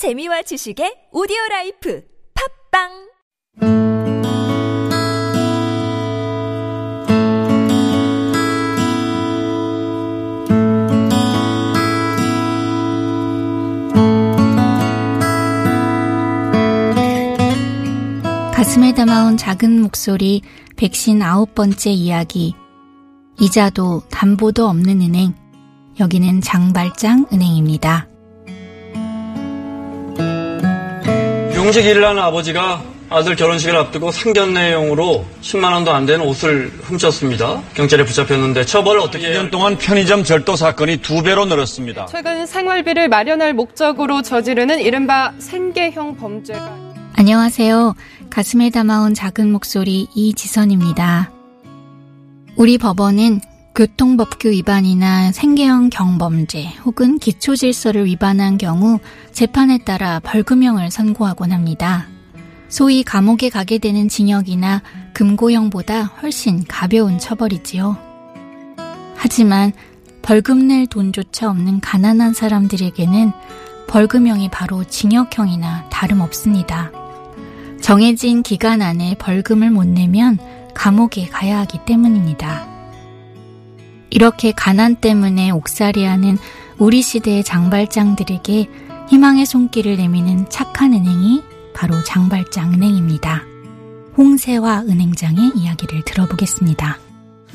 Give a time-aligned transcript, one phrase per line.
[0.00, 2.02] 재미와 지식의 오디오 라이프
[2.72, 2.88] 팟빵!
[18.54, 20.40] 가슴에 담아온 작은 목소리
[20.76, 22.54] 백신 아홉 번째 이야기.
[23.38, 25.34] 이자도 담보도 없는 은행.
[26.00, 28.08] 여기는 장발장 은행입니다.
[31.60, 37.60] 용직 일을 하는 아버지가 아들 결혼식을 앞두고 상견례용으로 10만 원도 안 되는 옷을 훔쳤습니다.
[37.74, 42.06] 경찰에 붙잡혔는데 처벌을 어떻게 1년 동안 편의점 절도 사건이 두 배로 늘었습니다.
[42.06, 46.78] 최근 생활비를 마련할 목적으로 저지르는 이른바 생계형 범죄가
[47.16, 47.94] 안녕하세요.
[48.30, 51.30] 가슴에 담아온 작은 목소리 이지선입니다.
[52.56, 53.42] 우리 법원은
[53.80, 58.98] 교통법규 위반이나 생계형 경범죄 혹은 기초질서를 위반한 경우
[59.32, 62.06] 재판에 따라 벌금형을 선고하곤 합니다.
[62.68, 64.82] 소위 감옥에 가게 되는 징역이나
[65.14, 67.96] 금고형보다 훨씬 가벼운 처벌이지요.
[69.16, 69.72] 하지만
[70.20, 73.32] 벌금 낼 돈조차 없는 가난한 사람들에게는
[73.88, 76.92] 벌금형이 바로 징역형이나 다름없습니다.
[77.80, 80.36] 정해진 기간 안에 벌금을 못 내면
[80.74, 82.69] 감옥에 가야 하기 때문입니다.
[84.10, 86.38] 이렇게 가난 때문에 옥살이하는
[86.78, 88.68] 우리 시대의 장발장들에게
[89.08, 91.42] 희망의 손길을 내미는 착한 은행이
[91.74, 93.42] 바로 장발장 은행입니다.
[94.16, 96.98] 홍세화 은행장의 이야기를 들어보겠습니다.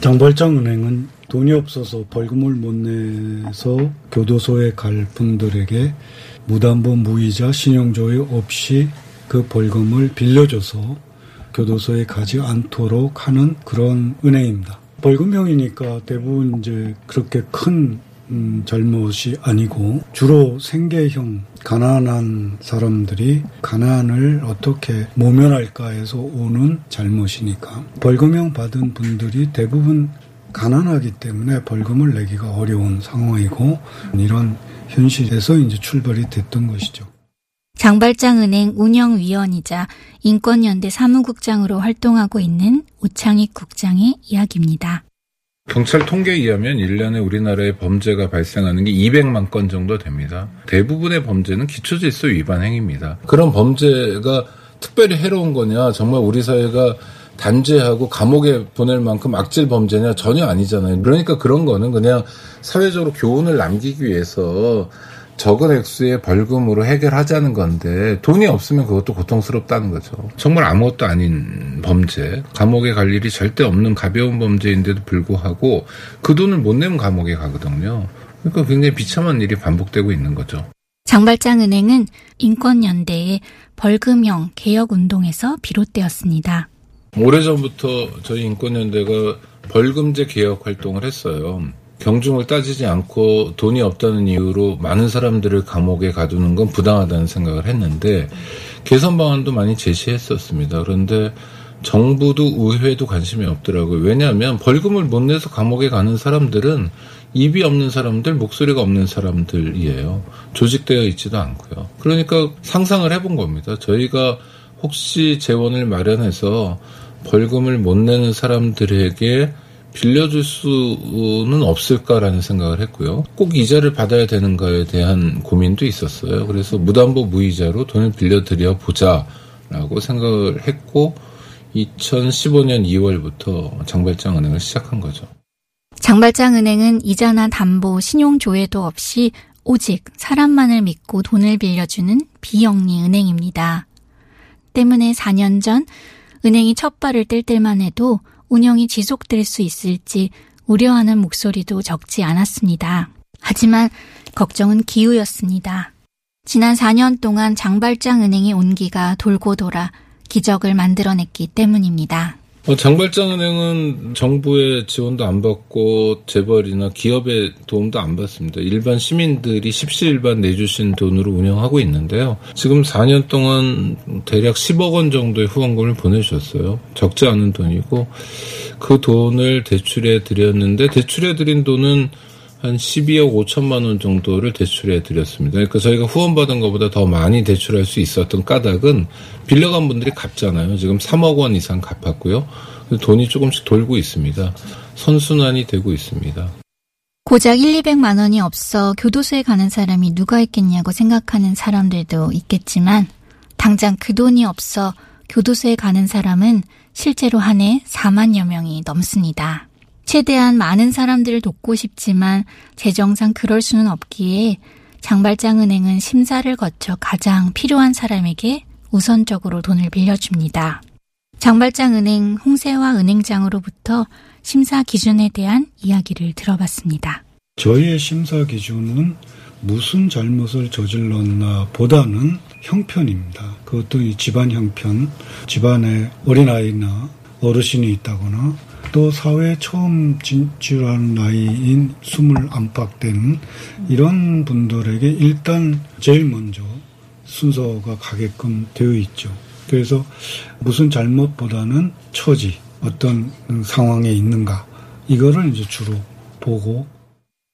[0.01, 5.93] 장발장 은행은 돈이 없어서 벌금을 못 내서 교도소에 갈 분들에게
[6.45, 8.89] 무담보 무이자 신용조회 없이
[9.27, 10.97] 그 벌금을 빌려줘서
[11.53, 14.84] 교도소에 가지 않도록 하는 그런 은행입니다.
[15.05, 17.99] 벌금형이니까 대부분 이제 그렇게 큰
[18.31, 28.95] 음, 잘못이 아니고 주로 생계형 가난한 사람들이 가난을 어떻게 모면할까 해서 오는 잘못이니까 벌금형 받은
[28.95, 30.09] 분들이 대부분
[30.51, 33.77] 가난하기 때문에 벌금을 내기가 어려운 상황이고
[34.15, 34.57] 이런
[34.87, 37.14] 현실에서 이제 출발이 됐던 것이죠.
[37.75, 39.87] 장발장 은행 운영위원이자
[40.23, 45.03] 인권연대 사무국장으로 활동하고 있는 오창익 국장의 이야기입니다.
[45.67, 50.47] 경찰 통계에 의하면 1년에 우리나라에 범죄가 발생하는 게 200만 건 정도 됩니다.
[50.67, 53.17] 대부분의 범죄는 기초질서 위반 행위입니다.
[53.25, 54.45] 그런 범죄가
[54.79, 56.95] 특별히 해로운 거냐, 정말 우리 사회가
[57.37, 61.01] 단죄하고 감옥에 보낼 만큼 악질 범죄냐 전혀 아니잖아요.
[61.01, 62.23] 그러니까 그런 거는 그냥
[62.61, 64.89] 사회적으로 교훈을 남기기 위해서
[65.37, 70.29] 적은 액수의 벌금으로 해결하자는 건데 돈이 없으면 그것도 고통스럽다는 거죠.
[70.37, 75.85] 정말 아무것도 아닌 범죄, 감옥에 갈 일이 절대 없는 가벼운 범죄인데도 불구하고
[76.21, 78.07] 그 돈을 못 내면 감옥에 가거든요.
[78.41, 80.65] 그러니까 굉장히 비참한 일이 반복되고 있는 거죠.
[81.05, 82.07] 장발장 은행은
[82.37, 83.41] 인권연대의
[83.75, 86.69] 벌금형 개혁 운동에서 비롯되었습니다.
[87.17, 89.37] 오래전부터 저희 인권연대가
[89.69, 91.61] 벌금제 개혁 활동을 했어요.
[91.99, 98.27] 경중을 따지지 않고 돈이 없다는 이유로 많은 사람들을 감옥에 가두는 건 부당하다는 생각을 했는데
[98.83, 100.83] 개선 방안도 많이 제시했었습니다.
[100.83, 101.33] 그런데
[101.81, 104.01] 정부도 의회도 관심이 없더라고요.
[104.01, 106.89] 왜냐하면 벌금을 못 내서 감옥에 가는 사람들은
[107.33, 110.23] 입이 없는 사람들, 목소리가 없는 사람들이에요.
[110.53, 111.89] 조직되어 있지도 않고요.
[111.99, 113.77] 그러니까 상상을 해본 겁니다.
[113.77, 114.37] 저희가
[114.81, 116.79] 혹시 재원을 마련해서
[117.25, 119.51] 벌금을 못 내는 사람들에게
[119.95, 123.23] 빌려줄 수는 없을까라는 생각을 했고요.
[123.35, 126.45] 꼭 이자를 받아야 되는가에 대한 고민도 있었어요.
[126.45, 131.15] 그래서 무담보 무이자로 돈을 빌려드려 보자라고 생각을 했고
[131.75, 135.27] 2015년 2월부터 장발장 은행을 시작한 거죠.
[135.99, 139.31] 장발장 은행은 이자나 담보, 신용 조회도 없이
[139.63, 143.87] 오직 사람만을 믿고 돈을 빌려주는 비영리 은행입니다.
[144.73, 145.85] 때문에 4년 전
[146.45, 148.19] 은행이 첫 발을 뗄 때만 해도
[148.49, 150.29] 운영이 지속될 수 있을지
[150.65, 153.09] 우려하는 목소리도 적지 않았습니다.
[153.39, 153.89] 하지만
[154.33, 155.93] 걱정은 기우였습니다.
[156.45, 159.91] 지난 4년 동안 장발장 은행의 온기가 돌고 돌아
[160.29, 162.37] 기적을 만들어냈기 때문입니다.
[162.67, 168.59] 어, 장발장은행은 정부의 지원도 안 받고 재벌이나 기업의 도움도 안 받습니다.
[168.59, 172.37] 일반 시민들이 십시일반 내주신 돈으로 운영하고 있는데요.
[172.55, 176.79] 지금 4년 동안 대략 10억 원 정도의 후원금을 보내주셨어요.
[176.95, 178.07] 적지 않은 돈이고
[178.79, 182.09] 그 돈을 대출해 드렸는데 대출해 드린 돈은
[182.65, 185.55] 한 12억 5천만 원 정도를 대출해 드렸습니다.
[185.55, 189.07] 그러니까 저희가 후원받은 것보다 더 많이 대출할 수 있었던 까닭은
[189.47, 190.77] 빌려간 분들이 갚잖아요.
[190.77, 192.47] 지금 3억 원 이상 갚았고요.
[193.01, 194.53] 돈이 조금씩 돌고 있습니다.
[194.95, 196.49] 선순환이 되고 있습니다.
[197.23, 203.07] 고작 1, 200만 원이 없어 교도소에 가는 사람이 누가 있겠냐고 생각하는 사람들도 있겠지만
[203.57, 204.93] 당장 그 돈이 없어
[205.29, 206.61] 교도소에 가는 사람은
[206.93, 209.67] 실제로 한 해 4만여 명이 넘습니다.
[210.05, 214.57] 최대한 많은 사람들을 돕고 싶지만 재정상 그럴 수는 없기에
[215.01, 220.81] 장발장 은행은 심사를 거쳐 가장 필요한 사람에게 우선적으로 돈을 빌려줍니다.
[221.39, 224.07] 장발장 은행 홍세화 은행장으로부터
[224.41, 227.23] 심사 기준에 대한 이야기를 들어봤습니다.
[227.57, 229.15] 저희의 심사 기준은
[229.61, 233.55] 무슨 잘못을 저질렀나 보다는 형편입니다.
[233.65, 235.09] 그것도 이 집안 형편,
[235.47, 237.09] 집안에 어린아이나
[237.41, 238.55] 어르신이 있다거나
[238.91, 243.39] 또 사회에 처음 진출한 나이인 스물 안팎된
[243.89, 246.63] 이런 분들에게 일단 제일 먼저
[247.25, 249.29] 순서가 가게끔 되어 있죠.
[249.67, 250.05] 그래서
[250.59, 253.31] 무슨 잘못보다는 처지, 어떤
[253.63, 254.65] 상황에 있는가,
[255.07, 255.99] 이거를 이제 주로
[256.39, 256.87] 보고.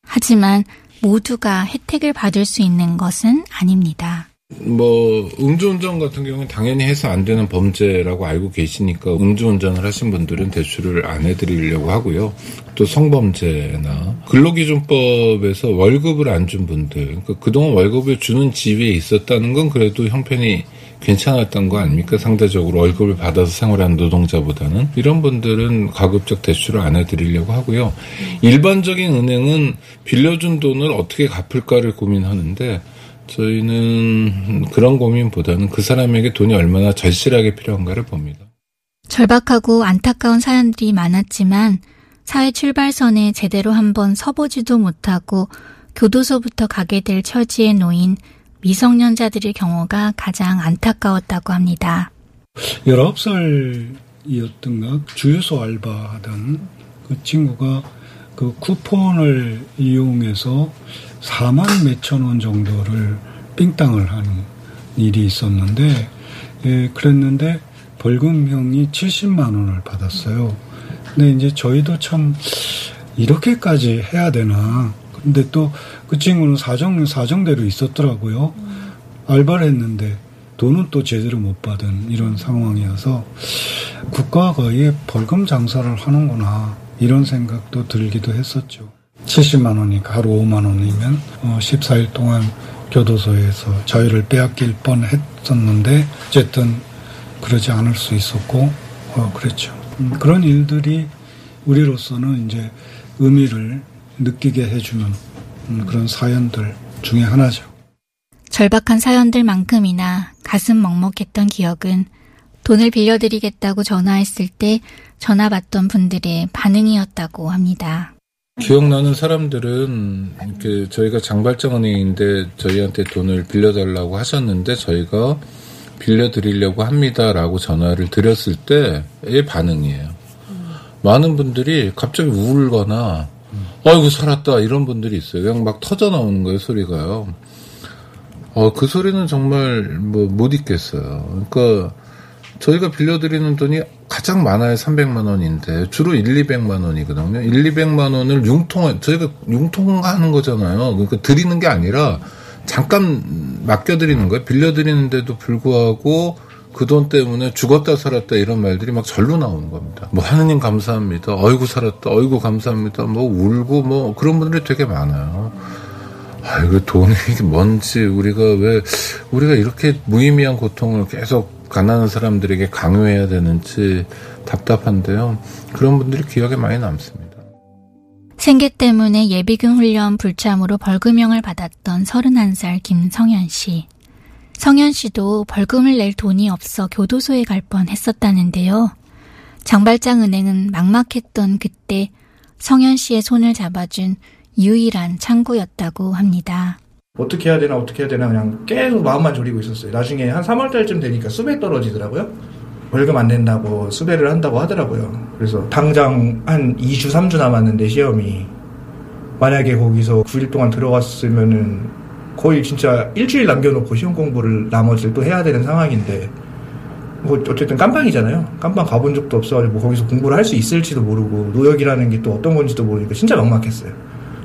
[0.04, 0.63] 하지만
[1.01, 4.31] 모두가 혜택을 받을 수 있는 것은 아닙니다.
[4.59, 11.06] 뭐 음주운전 같은 경우는 당연히 해서 안 되는 범죄라고 알고 계시니까 음주운전을 하신 분들은 대출을
[11.06, 12.33] 안 해드리려고 하고요.
[12.75, 20.06] 또 성범죄나 근로기준법에서 월급을 안 준 분들, 그러니까 그동안 월급을 주는 집에 있었다는 건 그래도
[20.07, 20.63] 형편이
[21.00, 22.18] 괜찮았던 거 아닙니까?
[22.18, 27.94] 상대적으로 월급을 받아서 생활하는 노동자보다는 이런 분들은 가급적 대출을 안 해드리려고 하고요.
[28.42, 32.81] 일반적인 은행은 빌려준 돈을 어떻게 갚을까를 고민하는데
[33.31, 38.45] 저희는 그런 고민보다는 그 사람에게 돈이 얼마나 절실하게 필요한가를 봅니다.
[39.07, 41.80] 절박하고 안타까운 사연들이 많았지만
[42.24, 45.50] 사회 출발선에 제대로 한번 서보지도 못하고
[45.95, 48.16] 교도소부터 가게 될 처지에 놓인
[48.62, 52.12] 미성년자들의 경우가 가장 안타까웠다고 합니다.
[52.86, 56.60] 19살이었던가 주유소 알바하던
[57.07, 57.81] 그 친구가
[58.36, 60.72] 그 쿠폰을 이용해서
[61.22, 63.18] 4만 몇천 원 정도를
[63.56, 64.30] 삥땅을 하는
[64.98, 66.10] 일이 있었는데,
[66.66, 67.60] 예, 그랬는데
[68.00, 70.56] 벌금형이 70만 원을 받았어요.
[71.13, 72.36] 근데 이제 저희도 참
[73.18, 74.94] 이렇게까지 해야 되나.
[75.24, 75.72] 근데 또
[76.12, 78.54] 그 친구는 사정, 사정대로 있었더라고요.
[79.28, 80.18] 알바를 했는데
[80.57, 83.25] 돈은 또 제대로 못 받은 이런 상황이어서
[84.10, 86.75] 국가가 이 벌금 장사를 하는구나.
[87.01, 88.92] 이런 생각도 들기도 했었죠.
[89.25, 92.44] 70만 원이니까 하루 5만 원이면 어 14일 동안
[92.92, 96.75] 교도소에서 자유를 빼앗길 뻔했었는데 어쨌든
[97.42, 98.71] 그러지 않을 수 있었고
[99.15, 99.74] 어 그랬죠.
[100.00, 101.07] 음, 그런 일들이
[101.65, 102.71] 우리로서는 이제
[103.18, 103.81] 의미를
[104.19, 105.06] 느끼게 해주는
[105.69, 107.65] 음, 그런 사연들 중에 하나죠.
[108.50, 112.06] 절박한 사연들만큼이나 가슴 먹먹했던 기억은
[112.63, 114.79] 돈을 빌려드리겠다고 전화했을 때
[115.19, 118.13] 전화 받던 분들의 반응이었다고 합니다.
[118.59, 125.39] 기억나는 사람들은 이렇게 저희가 장발장은행인데 저희한테 돈을 빌려달라고 하셨는데 저희가
[125.99, 130.09] 빌려드리려고 합니다라고 전화를 드렸을 때의 반응이에요.
[131.03, 133.29] 많은 분들이 갑자기 울거나
[133.83, 135.43] 아이고 살았다 이런 분들이 있어요.
[135.43, 137.33] 그냥 막 터져 나오는 거예요 소리가요.
[138.53, 141.45] 어, 그 소리는 정말 뭐못 잊겠어요.
[141.49, 141.93] 그러니까
[142.61, 147.41] 저희가 빌려드리는 돈이 가장 많아야 300만 원인데 주로 1, 200만 원이거든요.
[147.41, 150.95] 1, 200만 원을 융통 저희가 융통하는 거잖아요.
[150.95, 152.19] 그러니까 드리는 게 아니라
[152.65, 153.23] 잠깐
[153.65, 154.45] 맡겨드리는 거예요.
[154.45, 156.37] 빌려드리는데도 불구하고
[156.73, 160.07] 그 돈 때문에 죽었다 살았다 이런 말들이 막 절로 나오는 겁니다.
[160.11, 161.35] 뭐 하느님 감사합니다.
[161.35, 162.09] 어이구 살았다.
[162.09, 163.03] 어이구 감사합니다.
[163.03, 165.51] 뭐 울고 뭐 그런 분들이 되게 많아요.
[166.44, 167.13] 아이고 돈이
[167.44, 168.81] 뭔지 우리가 왜
[169.31, 174.06] 우리가 이렇게 무의미한 고통을 계속 가난한 사람들에게 강요해야 되는지
[174.45, 175.37] 답답한데요.
[175.73, 177.31] 그런 분들이 기억에 많이 남습니다.
[178.37, 183.87] 생계 때문에 예비군 훈련 불참으로 벌금형을 받았던 31살 김성현 씨.
[184.57, 188.92] 성현 씨도 벌금을 낼 돈이 없어 교도소에 갈 뻔 했었다는데요.
[189.63, 192.09] 장발장 은행은 막막했던 그때
[192.59, 194.18] 성현 씨의 손을 잡아준
[194.57, 196.80] 유일한 창구였다고 합니다.
[197.21, 199.92] 어떻게 해야 되나 어떻게 해야 되나 그냥 계속 마음만 졸이고 있었어요.
[199.92, 202.28] 나중에 한 3월 달쯤 되니까 수배 떨어지더라고요.
[202.92, 205.11] 벌금 안 낸다고 수배를 한다고 하더라고요.
[205.37, 208.45] 그래서 당장 한 2주 3주 남았는데 시험이
[209.40, 211.90] 만약에 거기서 9일 동안 들어갔으면은
[212.35, 216.30] 거의 진짜 일주일 남겨놓고 시험 공부를 나머지를 또 해야 되는 상황인데
[217.23, 218.45] 뭐 어쨌든 깜빵이잖아요.
[218.59, 222.56] 깜빵 가본 적도 없어가지고 뭐 거기서 공부를 할 수 있을지도 모르고 노역이라는 게 또 어떤
[222.56, 223.92] 건지도 모르니까 진짜 막막했어요.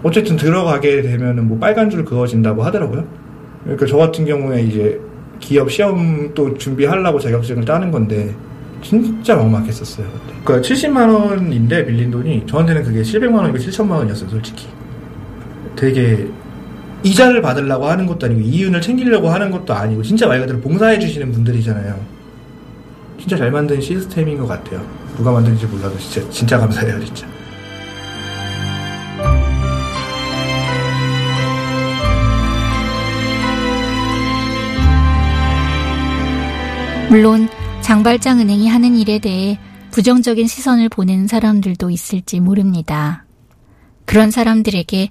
[0.03, 3.05] 어쨌든 들어가게 되면은 뭐 빨간 줄 그어진다고 하더라고요.
[3.65, 5.01] 그러니까 저 같은 경우에 이제
[5.41, 8.35] 기업 시험 또 준비하려고 자격증을 따는 건데
[8.83, 10.07] 진짜 막막했었어요.
[10.07, 10.35] 그때.
[10.45, 14.69] 그러니까 70만 원인데 빌린 돈이 저한테는 그게 700만 원이고 7천만 원이었어요, 솔직히.
[15.75, 16.29] 되게
[17.03, 21.33] 이자를 받으려고 하는 것도 아니고 이윤을 챙기려고 하는 것도 아니고 진짜 말 그대로 봉사해 주시는
[21.33, 21.99] 분들이잖아요.
[23.19, 24.81] 진짜 잘 만든 시스템인 것 같아요.
[25.17, 27.27] 누가 만든지 몰라도 진짜 진짜 감사해요, 진짜.
[37.09, 37.49] 물론
[37.83, 39.59] 장발장 은행이 하는 일에 대해
[39.93, 43.25] 부정적인 시선을 보내는 사람들도 있을지 모릅니다.
[44.05, 45.11] 그런 사람들에게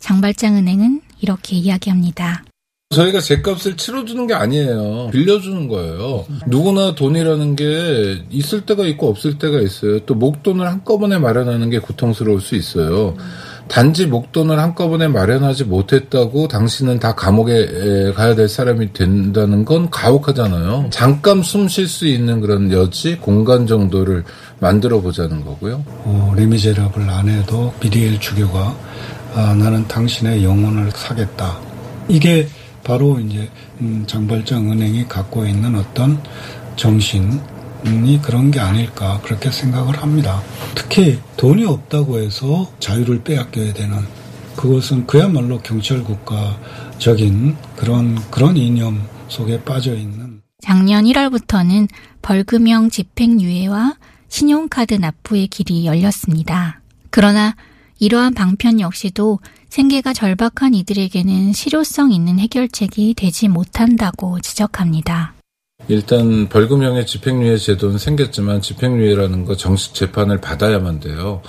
[0.00, 2.44] 장발장 은행은 이렇게 이야기합니다.
[2.90, 5.10] 저희가 제값을 치러주는 게 아니에요.
[5.12, 6.26] 빌려주는 거예요.
[6.46, 10.00] 누구나 돈이라는 게 있을 때가 있고 없을 때가 있어요.
[10.00, 13.16] 또 목돈을 한꺼번에 마련하는 게 고통스러울 수 있어요.
[13.68, 20.88] 단지 목돈을 한꺼번에 마련하지 못했다고 당신은 다 감옥에 가야 될 사람이 된다는 건 가혹하잖아요.
[20.90, 24.24] 잠깐 숨 쉴 수 있는 그런 여지, 공간 정도를
[24.60, 25.82] 만들어 보자는 거고요.
[25.86, 28.76] 어, 레미제라블 안에도 비리엘 주교가
[29.34, 31.58] 아, 나는 당신의 영혼을 사겠다.
[32.08, 32.46] 이게
[32.84, 33.48] 바로 이제
[33.80, 36.18] 음, 장발장 은행이 갖고 있는 어떤
[36.76, 37.40] 정신
[37.86, 40.42] 이 그런 게 아닐까 그렇게 생각을 합니다.
[40.74, 43.98] 특히 돈이 없다고 해서 자유를 빼앗겨야 되는
[44.56, 51.88] 그것은 그야말로 경찰 국가적인 그런 그런 이념 속에 빠져 있는 작년 1월부터는
[52.22, 53.94] 벌금형 집행유예와
[54.28, 56.80] 신용카드 납부의 길이 열렸습니다.
[57.10, 57.54] 그러나
[57.98, 59.38] 이러한 방편 역시도
[59.68, 65.35] 생계가 절박한 이들에게는 실효성 있는 해결책이 되지 못한다고 지적합니다.
[65.88, 71.42] 일단 벌금형의 집행유예 제도는 생겼지만 집행유예라는 거 정식 재판을 받아야만 돼요.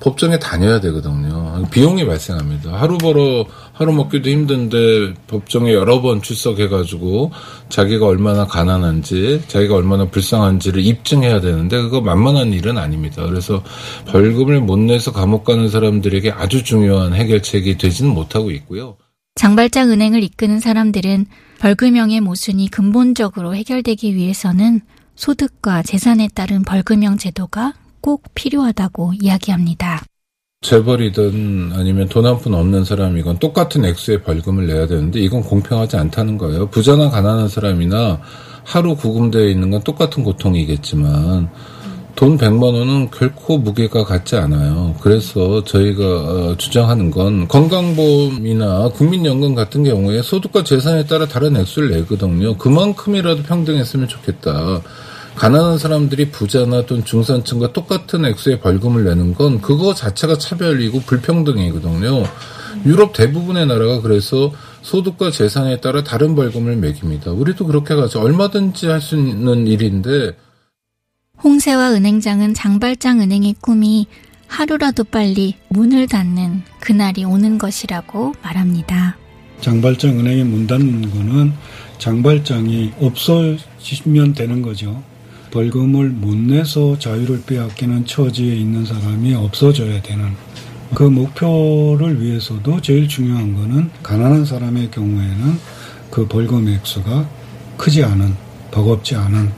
[0.00, 1.64] 법정에 다녀야 되거든요.
[1.70, 2.72] 비용이 발생합니다.
[2.72, 7.30] 하루 벌어 하루 먹기도 힘든데 법정에 여러 번 출석해가지고
[7.68, 13.24] 자기가 얼마나 가난한지, 자기가 얼마나 불쌍한지를 입증해야 되는데 그거 만만한 일은 아닙니다.
[13.24, 13.62] 그래서
[14.08, 18.96] 벌금을 못 내서 감옥 가는 사람들에게 아주 중요한 해결책이 되지는 못하고 있고요.
[19.36, 21.26] 장발장 은행을 이끄는 사람들은
[21.62, 24.80] 벌금형의 모순이 근본적으로 해결되기 위해서는
[25.14, 30.02] 소득과 재산에 따른 벌금형 제도가 꼭 필요하다고 이야기합니다.
[30.62, 36.36] 재벌이든 아니면 돈 한 푼 없는 사람이건 똑같은 액수의 벌금을 내야 되는데 이건 공평하지 않다는
[36.36, 36.68] 거예요.
[36.68, 38.20] 부자나 가난한 사람이나
[38.64, 41.48] 하루 구금되어 있는 건 똑같은 고통이겠지만
[42.22, 44.94] 돈 100만 원은 결코 무게가 같지 않아요.
[45.00, 52.56] 그래서 저희가 어, 주장하는 건 건강보험이나 국민연금 같은 경우에 소득과 재산에 따라 다른 액수를 내거든요.
[52.58, 54.82] 그만큼이라도 평등했으면 좋겠다.
[55.34, 62.22] 가난한 사람들이 부자나 또는 중산층과 똑같은 액수의 벌금을 내는 건 그거 자체가 차별이고 불평등이거든요.
[62.86, 64.52] 유럽 대부분의 나라가 그래서
[64.82, 67.32] 소득과 재산에 따라 다른 벌금을 매깁니다.
[67.32, 68.20] 우리도 그렇게 가죠.
[68.20, 70.36] 얼마든지 할 수 있는 일인데
[71.44, 74.06] 홍세와 은행장은 장발장 은행의 꿈이
[74.46, 79.16] 하루라도 빨리 문을 닫는 그날이 오는 것이라고 말합니다.
[79.60, 81.52] 장발장 은행이 문 닫는 거는
[81.98, 85.02] 장발장이 없어지면 되는 거죠.
[85.50, 90.30] 벌금을 못 내서 자유를 빼앗기는 처지에 있는 사람이 없어져야 되는
[90.94, 95.58] 그 목표를 위해서도 제일 중요한 거는 가난한 사람의 경우에는
[96.10, 97.28] 그 벌금 액수가
[97.78, 98.34] 크지 않은
[98.70, 99.50] 버겁지 않은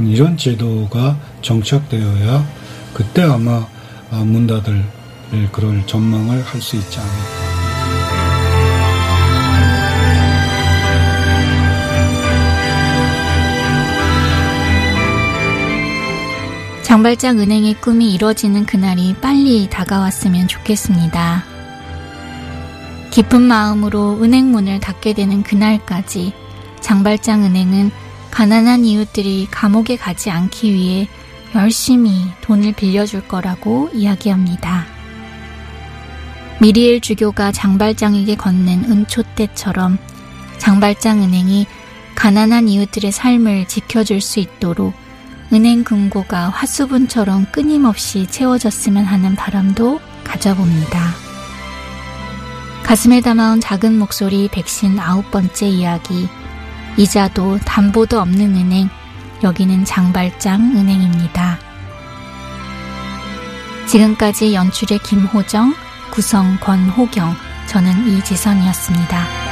[0.00, 2.46] 이런 제도가 정착되어야
[2.94, 3.66] 그때 아마
[4.10, 4.84] 문 닫을
[5.52, 7.42] 그럴 전망을 할 수 있지 않을까.
[16.82, 21.42] 장발장 은행의 꿈이 이뤄지는 그날이 빨리 다가왔으면 좋겠습니다.
[23.10, 26.34] 기쁜 마음으로 은행 문을 닫게 되는 그날까지
[26.80, 27.90] 장발장 은행은
[28.30, 31.08] 가난한 이웃들이 감옥에 가지 않기 위해
[31.54, 34.86] 열심히 돈을 빌려줄 거라고 이야기합니다.
[36.60, 39.98] 미리엘 주교가 장발장에게 건넨 은초대처럼
[40.58, 41.66] 장발장 은행이
[42.14, 44.94] 가난한 이웃들의 삶을 지켜줄 수 있도록
[45.52, 51.14] 은행 금고가 화수분처럼 끊임없이 채워졌으면 하는 바람도 가져봅니다.
[52.84, 56.28] 가슴에 담아온 작은 목소리 백신 아홉 번째 이야기.
[56.96, 58.88] 이자도 담보도 없는 은행.
[59.42, 61.58] 여기는 장발장 은행입니다.
[63.86, 65.74] 지금까지 연출의 김호정,
[66.10, 67.34] 구성 권호경,
[67.68, 69.51] 저는 이지선이었습니다.